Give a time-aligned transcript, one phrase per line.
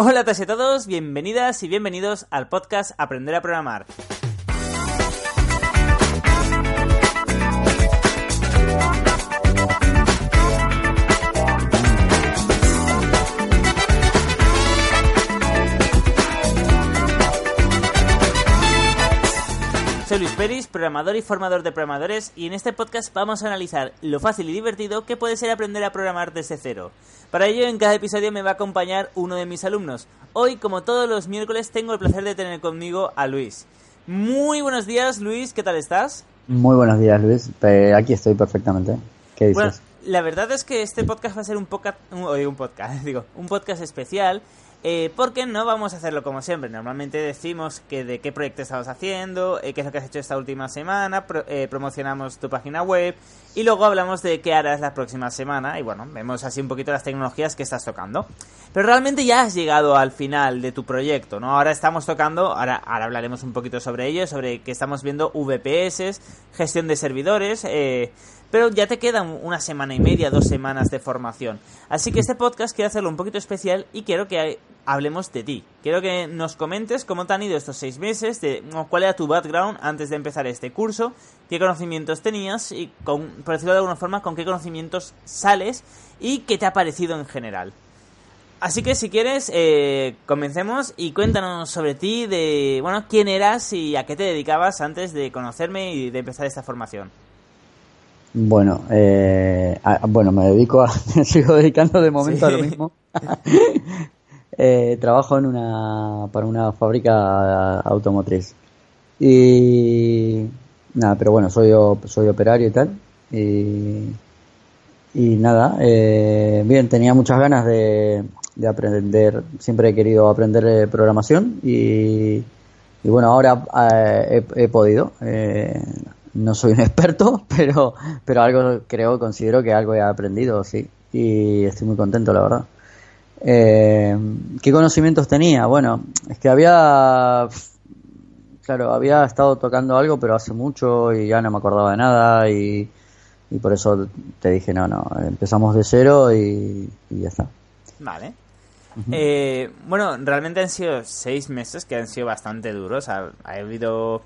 [0.00, 3.84] Hola a todos y todos, bienvenidas y bienvenidos al podcast Aprender a Programar.
[20.18, 23.92] Soy Luis Peris, programador y formador de programadores, y en este podcast vamos a analizar
[24.02, 26.90] lo fácil y divertido que puede ser aprender a programar desde cero.
[27.30, 30.08] Para ello, en cada episodio me va a acompañar uno de mis alumnos.
[30.32, 33.66] Hoy, como todos los miércoles, tengo el placer de tener conmigo a Luis.
[34.08, 36.24] Muy buenos días, Luis, ¿qué tal estás?
[36.48, 37.50] Muy buenos días, Luis.
[37.94, 38.96] Aquí estoy perfectamente.
[39.36, 39.54] ¿Qué dices?
[39.54, 39.72] Bueno,
[40.04, 41.68] la verdad es que este podcast va a ser un,
[42.10, 44.42] un podcast, digo, un podcast especial
[44.84, 46.70] eh, porque no vamos a hacerlo como siempre.
[46.70, 50.20] Normalmente decimos que de qué proyecto estamos haciendo, eh, qué es lo que has hecho
[50.20, 53.16] esta última semana, eh, promocionamos tu página web
[53.56, 56.92] y luego hablamos de qué harás la próxima semana y bueno, vemos así un poquito
[56.92, 58.26] las tecnologías que estás tocando.
[58.72, 61.56] Pero realmente ya has llegado al final de tu proyecto, ¿no?
[61.56, 66.20] Ahora estamos tocando, ahora, ahora hablaremos un poquito sobre ello, sobre que estamos viendo VPS,
[66.54, 68.12] gestión de servidores, eh,
[68.50, 71.60] pero ya te quedan una semana y media, dos semanas de formación.
[71.88, 75.64] Así que este podcast quiero hacerlo un poquito especial y quiero que hablemos de ti.
[75.82, 79.26] Quiero que nos comentes cómo te han ido estos seis meses, de cuál era tu
[79.26, 81.12] background antes de empezar este curso,
[81.50, 85.84] qué conocimientos tenías y, con, por decirlo de alguna forma, con qué conocimientos sales
[86.20, 87.72] y qué te ha parecido en general.
[88.60, 93.94] Así que si quieres, eh, comencemos y cuéntanos sobre ti, de, bueno, quién eras y
[93.94, 97.10] a qué te dedicabas antes de conocerme y de empezar esta formación.
[98.34, 102.92] Bueno, eh, bueno, me dedico a, me sigo dedicando de momento a lo mismo.
[104.58, 108.54] eh, trabajo en una, para una fábrica automotriz.
[109.20, 110.46] Y
[110.94, 111.70] nada, pero bueno, soy,
[112.04, 112.90] soy operario y tal.
[113.30, 114.12] Y,
[115.14, 118.24] y nada, eh, bien, tenía muchas ganas de,
[118.56, 122.36] de, aprender, siempre he querido aprender eh, programación y,
[123.02, 125.12] y bueno, ahora eh, he, he, podido.
[125.20, 125.82] Eh,
[126.38, 127.94] no soy un experto, pero,
[128.24, 130.88] pero algo creo, considero que algo he aprendido, sí.
[131.12, 132.64] Y estoy muy contento, la verdad.
[133.40, 134.16] Eh,
[134.62, 135.66] ¿Qué conocimientos tenía?
[135.66, 137.48] Bueno, es que había,
[138.64, 142.50] claro, había estado tocando algo, pero hace mucho y ya no me acordaba de nada
[142.50, 142.88] y,
[143.50, 144.08] y por eso
[144.40, 147.46] te dije, no, no, empezamos de cero y, y ya está.
[148.00, 148.34] Vale.
[148.96, 149.12] Uh -huh.
[149.12, 153.08] eh, bueno, realmente han sido seis meses que han sido bastante duros.
[153.08, 154.22] Ha, ha habido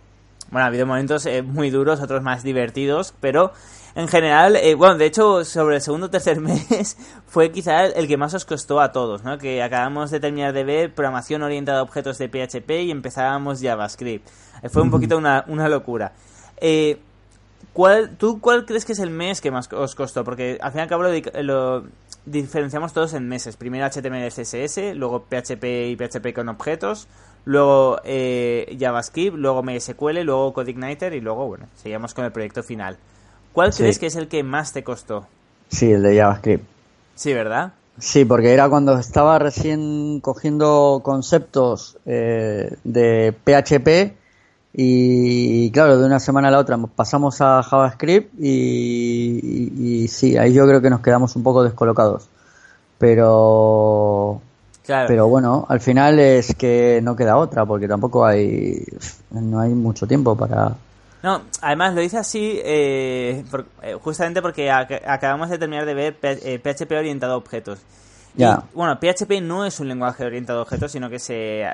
[0.53, 3.53] bueno, ha habido momentos eh, muy duros, otros más divertidos, pero
[3.95, 6.97] en general, eh, bueno, de hecho, sobre el segundo o tercer mes
[7.27, 9.39] fue quizá el que más os costó a todos, ¿no?
[9.39, 14.29] Que acabamos de terminar de ver programación orientada a objetos de PHP y empezábamos JavaScript.
[14.63, 16.13] Eh, fue un poquito una, una locura.
[16.57, 17.01] Eh,
[17.73, 20.25] ¿cuál, ¿Tú cuál crees que es el mes que más os costó?
[20.25, 21.85] Porque al fin y al cabo lo, lo
[22.25, 23.57] diferenciamos todos en meses.
[23.57, 27.09] Primero HTML y CSS, luego PHP y PHP con objetos,
[27.45, 32.97] luego eh, JavaScript, luego MySQL, luego CodeIgniter y luego, bueno, seguimos con el proyecto final.
[33.53, 33.83] ¿Cuál sí.
[33.83, 35.27] crees que es el que más te costó?
[35.69, 36.65] Sí, el de JavaScript.
[37.15, 37.73] Sí, ¿verdad?
[37.99, 44.17] Sí, porque era cuando estaba recién cogiendo conceptos eh, de PHP
[44.75, 50.39] y, claro, de una semana a la otra pasamos a JavaScript y, y, y sí,
[50.39, 52.29] ahí yo creo que nos quedamos un poco descolocados.
[52.99, 54.41] Pero
[54.85, 55.07] Claro.
[55.09, 58.85] Pero bueno, al final es que no queda otra, porque tampoco hay
[59.31, 60.75] no hay mucho tiempo para...
[61.23, 65.95] No, además lo dice así eh, por, eh, justamente porque ac acabamos de terminar de
[65.95, 67.79] ver PHP eh, orientado a objetos.
[68.35, 68.65] Ya.
[68.73, 71.65] Y, bueno, PHP no es un lenguaje orientado a objetos, sino que se,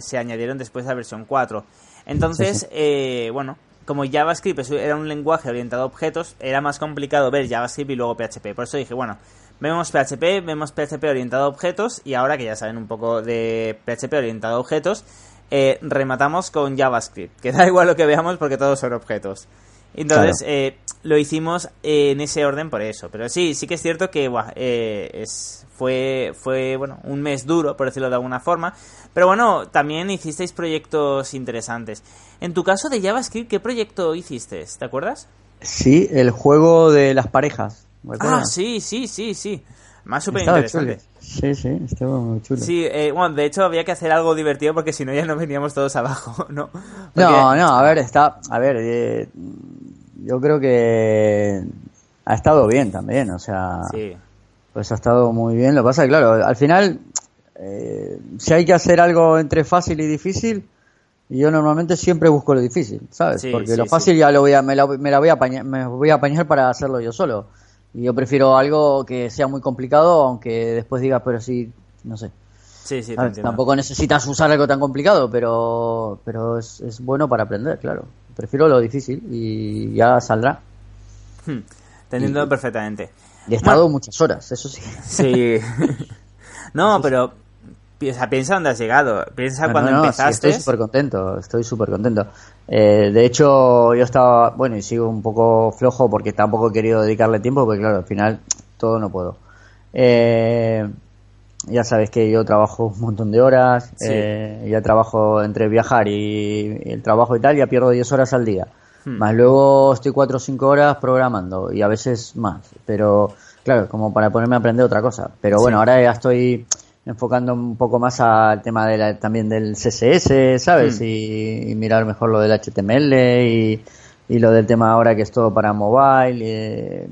[0.00, 1.64] se añadieron después de la versión 4.
[2.04, 2.66] Entonces, sí, sí.
[2.70, 3.56] Eh, bueno,
[3.86, 8.14] como JavaScript era un lenguaje orientado a objetos, era más complicado ver JavaScript y luego
[8.14, 8.54] PHP.
[8.54, 9.16] Por eso dije, bueno,
[9.60, 13.78] Vemos PHP, vemos PHP orientado a objetos y ahora que ya saben un poco de
[13.84, 15.04] PHP orientado a objetos,
[15.50, 19.48] eh, rematamos con JavaScript, que da igual lo que veamos porque todos son objetos.
[19.94, 20.52] Entonces, claro.
[20.52, 23.08] eh, lo hicimos en ese orden por eso.
[23.10, 27.46] Pero sí, sí que es cierto que buah, eh, es, fue, fue bueno, un mes
[27.46, 28.74] duro, por decirlo de alguna forma.
[29.14, 32.04] Pero bueno, también hicisteis proyectos interesantes.
[32.40, 34.64] En tu caso de JavaScript, ¿qué proyecto hiciste?
[34.78, 35.28] ¿Te acuerdas?
[35.60, 37.87] Sí, el juego de las parejas.
[38.20, 39.62] Ah, sí, sí, sí, sí.
[40.04, 41.00] Más súper interesante.
[41.20, 42.60] Sí, sí, estaba muy chulo.
[42.60, 45.36] Sí, eh, bueno, de hecho había que hacer algo divertido porque si no ya no
[45.36, 46.68] veníamos todos abajo, ¿no?
[46.68, 47.30] Porque...
[47.30, 49.28] No, no, a ver, está, a ver, eh,
[50.24, 51.62] yo creo que
[52.24, 54.16] ha estado bien también, o sea, sí.
[54.72, 55.74] pues ha estado muy bien.
[55.74, 57.00] Lo que pasa es que, claro, al final,
[57.56, 60.66] eh, si hay que hacer algo entre fácil y difícil,
[61.28, 63.42] yo normalmente siempre busco lo difícil, ¿sabes?
[63.42, 65.34] Sí, porque sí, lo fácil ya lo voy a, me, la, me la voy a
[65.34, 67.46] apañar, me voy a apañar para hacerlo yo solo.
[67.94, 71.72] Y yo prefiero algo que sea muy complicado, aunque después diga, pero sí,
[72.04, 72.30] no sé.
[72.84, 77.78] Sí, sí, Tampoco necesitas usar algo tan complicado, pero, pero es, es bueno para aprender,
[77.78, 78.06] claro.
[78.34, 80.60] Prefiero lo difícil y ya saldrá.
[81.44, 81.58] Hmm,
[82.08, 83.10] Teniendo perfectamente.
[83.46, 84.80] Y he estado muchas horas, eso sí.
[85.02, 85.58] Sí.
[86.72, 87.32] no, pero
[87.98, 89.24] piensa, piensa dónde has llegado.
[89.34, 90.48] Piensa cuando empezaste.
[90.48, 92.26] estoy súper contento, estoy súper contento.
[92.66, 97.02] Eh, de hecho, yo estaba, bueno, y sigo un poco flojo porque tampoco he querido
[97.02, 98.40] dedicarle tiempo, porque claro, al final
[98.76, 99.36] todo no puedo.
[99.92, 100.88] Eh,
[101.66, 106.80] ya sabes que yo trabajo un montón de horas, eh, ya trabajo entre viajar y,
[106.84, 108.68] el trabajo y tal, ya pierdo 10 horas al día.
[109.04, 109.18] Hmm.
[109.18, 112.62] Más luego estoy 4 o 5 horas programando y a veces más.
[112.86, 113.32] Pero
[113.64, 115.30] claro, como para ponerme a aprender otra cosa.
[115.40, 116.66] Pero bueno, ahora ya estoy
[117.08, 121.00] enfocando un poco más al tema de la, también del CSS, ¿sabes?
[121.00, 121.04] Hmm.
[121.04, 123.82] Y, mirar mejor lo del HTML y,
[124.28, 126.44] y, lo del tema ahora que es todo para mobile.
[126.44, 127.08] Eh,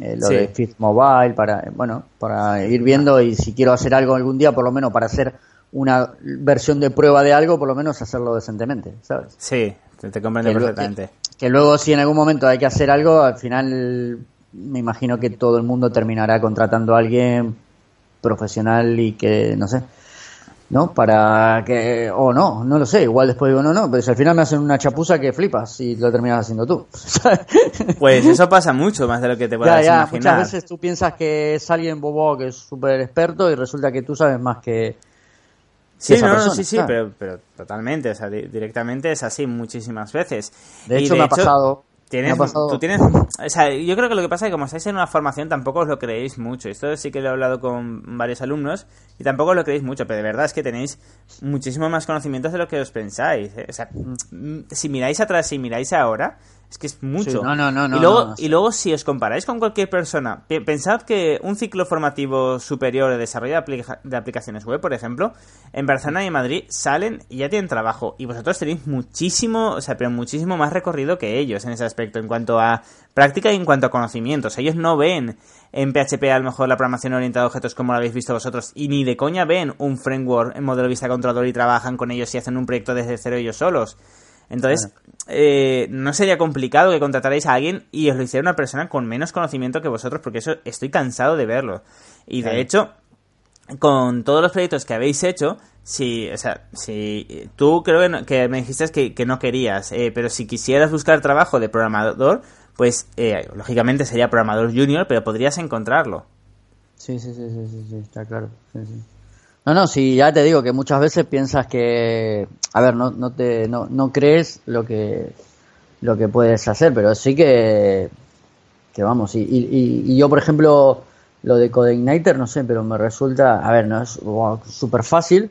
[0.00, 4.14] eh, lo de Fit Mobile, para, bueno, para ir viendo y si quiero hacer algo
[4.14, 5.34] algún día, por lo menos para hacer
[5.72, 9.34] una versión de prueba de algo, por lo menos hacerlo decentemente, ¿sabes?
[9.38, 11.10] Sí, te, comprendo perfectamente.
[11.36, 14.18] Que, luego si en algún momento hay que hacer algo, al final
[14.52, 17.56] me imagino que todo el mundo terminará contratando a alguien
[18.20, 19.82] profesional y que, no sé,
[20.70, 20.92] ¿no?
[20.92, 24.16] Para que, o no, no lo sé, igual después digo, no, no, pero si al
[24.16, 26.86] final me hacen una chapuza que flipas y lo terminas haciendo tú.
[27.98, 30.78] pues eso pasa mucho, más de lo que te puedas ya, ya, Muchas veces tú
[30.78, 34.58] piensas que es alguien bobo que es súper experto y resulta que tú sabes más
[34.58, 34.96] que...
[35.96, 40.52] Sí, no, sí, sí, pero, pero totalmente, o sea, directamente es así muchísimas veces.
[40.86, 44.28] De hecho, me ha pasado Tienes, tú tienes, o sea, yo creo que lo que
[44.30, 46.70] pasa es que como estáis en una formación tampoco os lo creéis mucho.
[46.70, 48.86] Esto sí que lo he hablado con varios alumnos
[49.18, 50.98] y tampoco os lo creéis mucho, pero de verdad es que tenéis
[51.42, 53.52] muchísimo más conocimientos de lo que os pensáis.
[53.58, 53.66] ¿eh?
[53.68, 53.90] O sea,
[54.30, 56.38] mm, si miráis atrás, si miráis ahora,
[56.70, 57.42] es que es mucho.
[57.42, 61.40] no, no, no, y luego, y luego si os comparáis con cualquier persona, pensad que
[61.42, 63.62] un ciclo formativo superior de desarrollo
[64.04, 65.32] de, aplicaciones web, por ejemplo,
[65.72, 68.16] en Barcelona y en Madrid salen y ya tienen trabajo.
[68.18, 72.18] Y vosotros tenéis muchísimo, o sea, pero muchísimo más recorrido que ellos en ese aspecto,
[72.18, 72.82] en cuanto a
[73.14, 74.58] práctica y en cuanto a conocimientos.
[74.58, 75.38] Ellos no ven
[75.72, 78.72] en PHP a lo mejor la programación orientada a objetos como lo habéis visto vosotros
[78.74, 82.34] y ni de coña ven un framework en modelo vista controlador y trabajan con ellos
[82.34, 83.96] y hacen un proyecto desde cero ellos solos.
[84.50, 84.92] Entonces,
[85.26, 89.06] eh, no sería complicado que contratarais a alguien y os lo hiciera una persona con
[89.06, 91.82] menos conocimiento que vosotros, porque eso estoy cansado de verlo.
[92.26, 92.90] Y de hecho,
[93.78, 98.58] con todos los proyectos que habéis hecho, si, o sea, si tú creo que, me
[98.58, 102.42] dijiste que, no querías, eh, pero si quisieras buscar trabajo de programador,
[102.76, 106.26] pues eh, lógicamente sería programador junior, pero podrías encontrarlo.
[106.96, 108.48] Sí, sí, sí, sí, sí, está claro.
[108.72, 109.02] Sí, sí.
[109.68, 113.32] No, no, sí, ya te digo que muchas veces piensas que, a ver, no, no
[113.32, 115.30] te, no, no crees lo que,
[116.00, 118.08] lo que puedes hacer, pero sí que,
[118.94, 121.02] que vamos, y, y, yo por ejemplo,
[121.42, 124.18] lo de Codeigniter, no sé, pero me resulta, a ver, no es
[124.70, 125.50] súper fácil,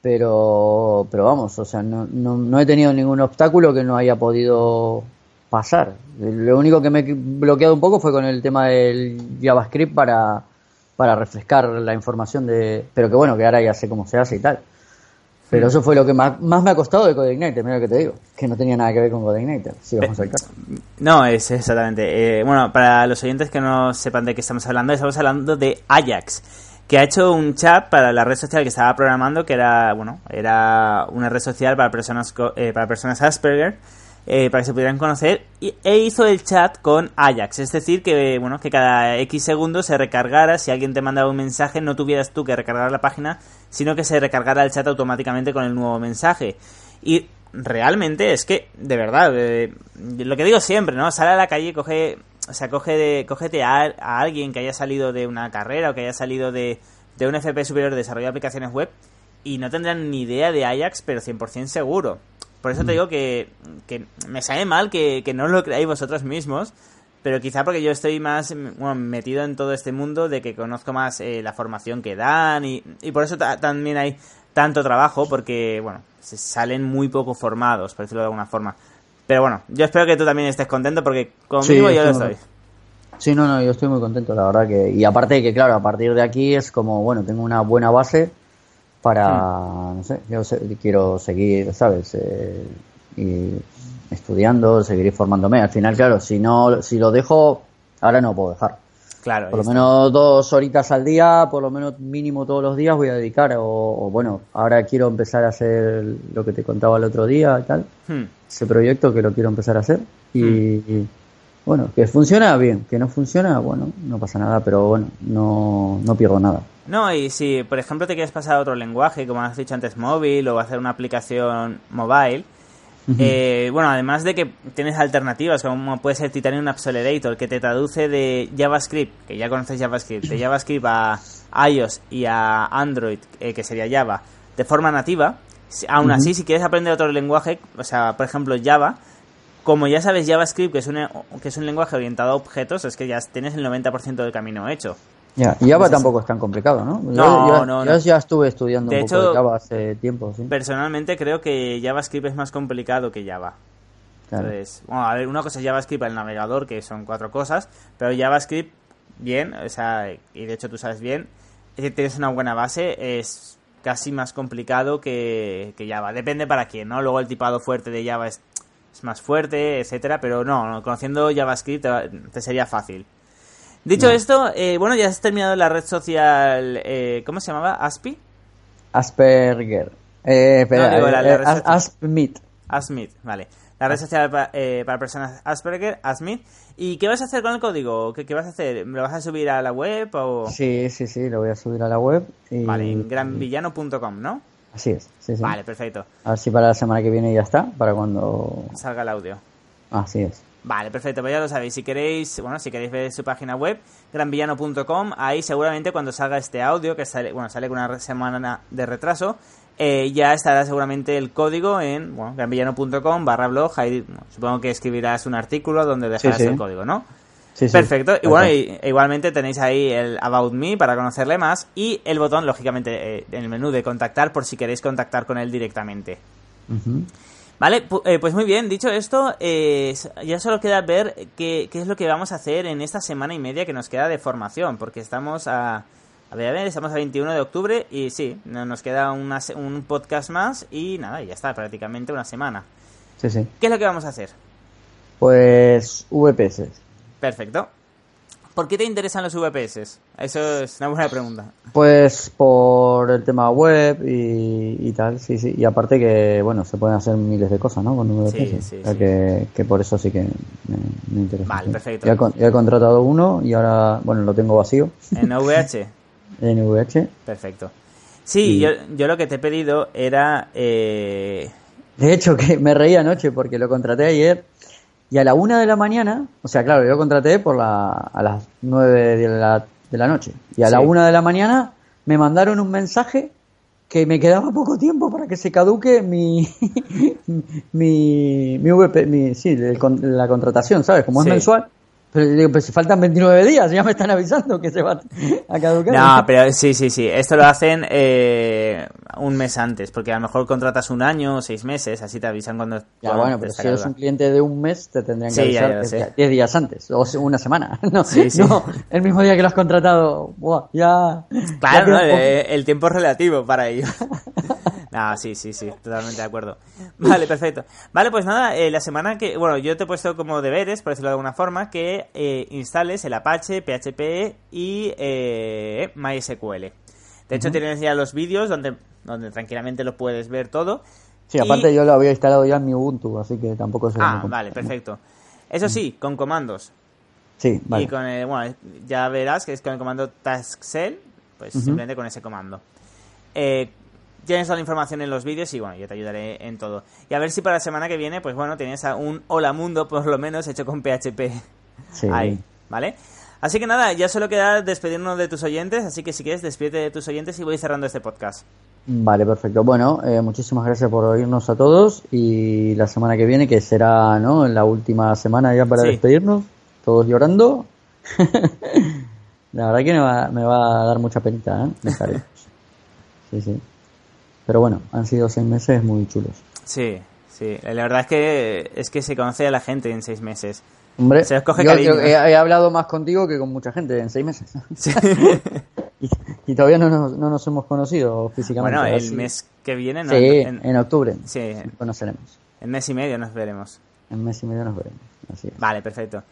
[0.00, 4.16] pero, pero vamos, o sea, no, no, no he tenido ningún obstáculo que no haya
[4.16, 5.04] podido
[5.50, 5.92] pasar.
[6.18, 10.44] Lo único que me he bloqueado un poco fue con el tema del JavaScript para,
[11.00, 12.84] para refrescar la información de...
[12.92, 14.58] Pero que bueno, que ahora ya sé cómo se hace y tal.
[15.48, 17.96] Pero eso fue lo que más, me ha costado de Codeigniter, mira lo que te
[18.00, 20.48] digo, que no tenía nada que ver con Codeigniter, si vamos al caso.
[20.98, 22.40] No, es exactamente.
[22.40, 25.82] Eh, bueno, para los oyentes que no sepan de qué estamos hablando, estamos hablando de
[25.88, 26.42] Ajax,
[26.86, 30.20] que ha hecho un chat para la red social que estaba programando, que era, bueno,
[30.28, 33.78] era una red social para personas, eh, para personas Asperger,
[34.26, 38.38] eh, para que se pudieran conocer e hizo el chat con Ajax, es decir que
[38.38, 42.30] bueno que cada X segundos se recargara si alguien te mandaba un mensaje no tuvieras
[42.30, 43.38] tú que recargar la página
[43.70, 46.56] sino que se recargara el chat automáticamente con el nuevo mensaje.
[47.02, 51.46] Y realmente es que de verdad eh, lo que digo siempre no sale a la
[51.46, 55.90] calle coge o sea coge de, cógete a, alguien que haya salido de una carrera
[55.90, 56.78] o que haya salido de,
[57.16, 58.90] de un FP superior de desarrollo de aplicaciones web
[59.42, 62.18] y no tendrán ni idea de Ajax pero 100% seguro
[62.60, 62.94] por eso te mm.
[62.94, 63.48] digo que,
[64.28, 66.72] me sabe mal que, no lo creáis vosotros mismos,
[67.22, 71.20] pero quizá porque yo estoy más metido en todo este mundo de que conozco más
[71.20, 74.16] eh, la formación que dan y, por eso también hay
[74.52, 78.74] tanto trabajo porque, bueno, se salen muy poco formados, por decirlo de alguna forma.
[79.26, 82.36] Pero bueno, yo espero que tú también estés contento porque conmigo yo lo estoy.
[83.18, 84.90] Sí, no, no, yo estoy muy contento, la verdad que...
[84.90, 87.90] Y aparte de que, claro, a partir de aquí es como, bueno, tengo una buena
[87.90, 88.30] base
[89.02, 90.42] para, no sé, yo
[90.80, 92.14] quiero seguir, ¿sabes?
[92.14, 92.66] Eh,
[93.16, 93.52] y
[94.10, 95.60] estudiando, seguir formándome.
[95.60, 97.62] Al final, claro, si no, si lo dejo,
[98.00, 98.76] ahora no puedo dejar.
[99.22, 99.50] Claro.
[99.50, 103.08] Por lo menos dos horitas al día, por lo menos mínimo todos los días voy
[103.08, 103.54] a dedicar.
[103.58, 107.62] O, bueno, ahora quiero empezar a hacer lo que te contaba el otro día y
[107.64, 107.84] tal.
[108.08, 108.24] Hmm.
[108.48, 110.00] Ese proyecto que lo quiero empezar a hacer.
[110.32, 111.08] Y, hmm.
[111.66, 116.14] bueno, que funciona bien, que no funciona, bueno, no pasa nada, pero bueno, no, no
[116.14, 116.62] pierdo nada.
[116.86, 119.96] No, y si, por ejemplo, te quieres pasar a otro lenguaje, como has dicho antes,
[119.96, 122.44] móvil, o hacer una aplicación mobile,
[123.18, 128.08] eh, bueno, además de que tienes alternativas, como puede ser Titanium Accelerator, que te traduce
[128.08, 131.20] de JavaScript, que ya conoces JavaScript, de JavaScript a
[131.68, 134.22] iOS y a Android, eh, que sería Java,
[134.56, 135.38] de forma nativa.
[135.88, 138.96] Aún así, si quieres aprender otro lenguaje, o sea, por ejemplo, Java,
[139.62, 140.98] como ya sabes JavaScript, que es un,
[141.42, 144.68] que es un lenguaje orientado a objetos, es que ya tienes el 90% del camino
[144.68, 144.96] hecho.
[145.36, 147.00] Ya, y Java tampoco es tan complicado, ¿no?
[147.02, 150.32] No, no, yo ya estuve estudiando un poco de Java hace tiempo.
[150.36, 150.42] ¿sí?
[150.42, 153.54] Personalmente creo que JavaScript es más complicado que Java.
[154.30, 157.68] Entonces, bueno, a ver, una cosa es JavaScript el navegador, que son cuatro cosas,
[157.98, 158.72] pero JavaScript,
[159.18, 161.28] bien, o sea, y de hecho tú sabes bien,
[161.76, 166.12] si tienes una buena base, es casi más complicado que, que Java.
[166.12, 167.02] Depende para quién, ¿no?
[167.02, 168.40] Luego el tipado fuerte de Java es,
[168.92, 171.86] es más fuerte, etcétera, pero no, conociendo JavaScript
[172.32, 173.06] te sería fácil.
[173.84, 177.74] Dicho esto, eh, bueno, ya has terminado la red social, eh, ¿cómo se llamaba?
[177.74, 178.16] ¿Aspi?
[178.92, 179.90] Asperger.
[180.22, 181.06] Eh, espera, no,
[181.64, 182.38] Aspmit.
[182.68, 183.48] Aspmit, vale.
[183.78, 186.42] La red social para, personas Asperger, Aspmit.
[186.76, 188.12] ¿Y qué vas a hacer con el código?
[188.12, 188.86] ¿Qué, vas a hacer?
[188.86, 190.46] ¿Lo vas a subir a la web o...?
[190.50, 192.22] Sí, sí, sí, lo voy a subir a la web.
[192.50, 194.42] Vale, en granvillano.com, ¿no?
[194.74, 195.42] Así es, sí, sí.
[195.42, 196.04] Vale, perfecto.
[196.24, 198.66] A ver si para la semana que viene ya está, para cuando...
[198.74, 199.38] Salga el audio.
[199.90, 200.42] Así es.
[200.62, 201.74] Vale, perfecto, pues ya lo sabéis.
[201.74, 203.78] Si queréis, bueno, si queréis ver su página web,
[204.12, 208.86] granvillano.com, ahí seguramente cuando salga este audio, que sale, bueno, sale con una semana de
[208.86, 209.36] retraso,
[209.78, 213.72] eh, ya estará seguramente el código en bueno, granvillano.com barra blog.
[213.76, 217.04] Ahí, supongo que escribirás un artículo donde dejarás el código, ¿no?
[217.54, 218.18] Sí, Perfecto.
[218.22, 223.18] Y bueno, igualmente tenéis ahí el About Me para conocerle más y el botón, lógicamente,
[223.18, 226.18] eh, en el menú de contactar por si queréis contactar con él directamente.
[227.60, 231.86] Vale, eh, pues muy bien, dicho esto, eh, ya solo queda ver qué, qué, es
[231.86, 234.78] lo que vamos a hacer en esta semana y media que nos queda de formación,
[234.78, 235.84] porque estamos a...
[236.32, 240.30] A ver, a ver, estamos a 21 de octubre y sí, nos queda un podcast
[240.30, 242.62] más y nada, ya está, prácticamente una semana.
[243.16, 243.46] Sí, sí.
[243.60, 244.30] ¿Qué es lo que vamos a hacer?
[245.18, 246.62] Pues VPS.
[247.18, 247.68] Perfecto.
[248.60, 250.00] ¿Por qué te interesan los VPS?
[250.18, 251.46] Eso es una buena pregunta.
[251.72, 255.54] Pues por el tema web y, tal, sí, sí.
[255.56, 257.96] Y aparte que, bueno, se pueden hacer miles de cosas, ¿no?
[257.96, 258.32] Con VPS.
[258.32, 258.96] Sí, sí, sí.
[258.98, 260.24] Que, que, por eso sí que
[260.68, 261.48] me, interesa.
[261.48, 262.06] Vale, perfecto.
[262.06, 264.90] Ya, he contratado uno y ahora, bueno, lo tengo vacío.
[265.16, 265.86] ¿En VH?
[266.42, 267.08] en VH.
[267.24, 267.70] Perfecto.
[268.24, 270.48] Sí, yo, yo lo que te he pedido era...
[270.52, 271.50] Eh...
[271.96, 274.44] De hecho, que me reí anoche porque lo contraté ayer
[275.10, 278.22] y a la una de la mañana, o sea, claro, yo contraté por la, a
[278.22, 280.32] las nueve de la, de la noche.
[280.56, 281.72] Y a la una de la mañana
[282.06, 283.32] me mandaron un mensaje
[283.88, 286.48] que me quedaba poco tiempo para que se caduque mi
[287.72, 291.04] mi, mi, VP, mi sí, la contratación, ¿sabes?
[291.04, 291.66] Como es mensual,
[292.12, 295.00] pero digo, pues si faltan 29 días, ya me están avisando que se va
[295.48, 295.94] a caducar.
[295.94, 297.06] No, pero sí, sí, sí.
[297.06, 298.86] Esto lo hacen eh,
[299.16, 302.26] un mes antes, porque a lo mejor contratas un año o seis meses, así te
[302.26, 302.82] avisan cuando.
[303.00, 306.30] Ya, bueno, pero si eres un cliente de un mes, te tendrían que avisar 10
[306.30, 307.78] días antes, o una semana.
[307.90, 308.40] No, sí, sí.
[308.40, 311.26] no, el mismo día que lo has contratado, buah, ya.
[311.58, 313.86] Claro, eh, el tiempo es relativo para ello.
[314.92, 316.56] Ah, sí, sí, sí, totalmente de acuerdo.
[316.98, 317.64] Vale, perfecto.
[317.92, 320.92] Vale, pues nada, eh, la semana que, bueno, yo te he puesto como deberes, por
[320.92, 326.72] decirlo de alguna forma, que eh, instales el Apache, PHP y eh, MySQL.
[327.28, 330.82] De hecho, tienes ya los vídeos donde, donde tranquilamente lo puedes ver todo.
[331.28, 334.24] Sí, aparte yo lo había instalado ya en mi Ubuntu, así que tampoco es Ah,
[334.26, 334.98] vale, perfecto.
[335.48, 336.72] Eso sí, con comandos.
[337.38, 337.84] Sí, vale.
[337.84, 338.54] Y con el, bueno,
[338.88, 340.98] ya verás que es con el comando taskcell,
[341.38, 342.60] pues simplemente con ese comando.
[343.32, 343.70] Eh,
[344.24, 346.82] tienes toda la información en los vídeos y bueno, yo te ayudaré en todo.
[347.08, 349.52] Y a ver si para la semana que viene, pues bueno, tienes a un Hola
[349.52, 351.20] Mundo por lo menos hecho con PHP
[351.92, 352.08] sí.
[352.12, 352.94] ahí, ¿vale?
[353.40, 356.76] Así que nada, ya solo queda despedirnos de tus oyentes, así que si quieres despídete
[356.76, 358.44] de tus oyentes y voy cerrando este podcast.
[358.86, 359.64] Vale, perfecto.
[359.64, 364.18] Bueno, eh, muchísimas gracias por oírnos a todos y la semana que viene, que será
[364.18, 364.46] ¿no?
[364.46, 366.44] la última semana ya para despedirnos,
[366.84, 367.64] todos llorando.
[369.52, 371.90] la verdad que me va, me va a dar mucha penita, ¿eh?
[373.30, 373.60] sí, sí.
[374.50, 376.32] Pero bueno, han sido seis meses muy chulos.
[376.64, 376.98] Sí,
[377.30, 377.56] sí.
[377.62, 380.64] La verdad es que es que se conoce a la gente en seis meses.
[380.98, 384.52] Hombre, se escoge yo, he, hablado más contigo que con mucha gente en seis meses.
[384.74, 384.90] Sí.
[386.48, 388.76] y, todavía no nos, no nos, hemos conocido físicamente.
[388.76, 390.02] Bueno, el mes que viene.
[390.02, 391.14] No, sí, en, octubre.
[391.26, 391.54] Sí.
[391.78, 392.40] Conoceremos.
[392.60, 393.78] En mes y medio nos veremos.
[394.10, 395.00] En mes y medio nos veremos.
[395.32, 395.56] Así es.
[395.60, 396.24] Vale, perfecto.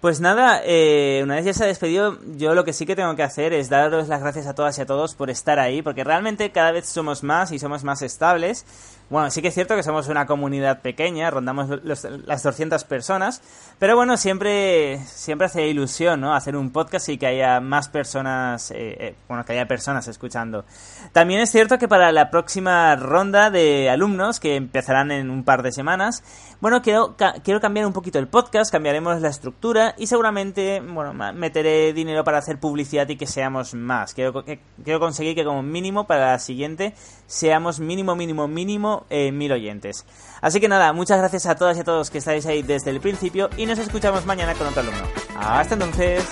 [0.00, 3.16] Pues nada, eh, una vez ya se ha despedido, yo lo que sí que tengo
[3.16, 6.04] que hacer es daros las gracias a todas y a todos por estar ahí, porque
[6.04, 8.64] realmente cada vez somos más y somos más estables,
[9.10, 13.40] Bueno, sí que es cierto que somos una comunidad pequeña, rondamos las 200 personas,
[13.78, 16.34] pero bueno, siempre, siempre hace ilusión, ¿no?
[16.34, 20.66] Hacer un podcast y que haya más personas, eh, eh, bueno, que haya personas escuchando.
[21.12, 25.62] También es cierto que para la próxima ronda de alumnos, que empezarán en un par
[25.62, 26.22] de semanas,
[26.60, 31.94] bueno, quiero, quiero cambiar un poquito el podcast, cambiaremos la estructura y seguramente, bueno, meteré
[31.94, 34.12] dinero para hacer publicidad y que seamos más.
[34.12, 36.94] Quiero, quiero conseguir que como mínimo para la siguiente
[37.26, 40.04] seamos mínimo, mínimo, mínimo eh, mil oyentes.
[40.40, 43.00] Así que nada, muchas gracias a todas y a todos que estáis ahí desde el
[43.00, 45.04] principio y nos escuchamos mañana con otro alumno.
[45.36, 46.24] Hasta entonces.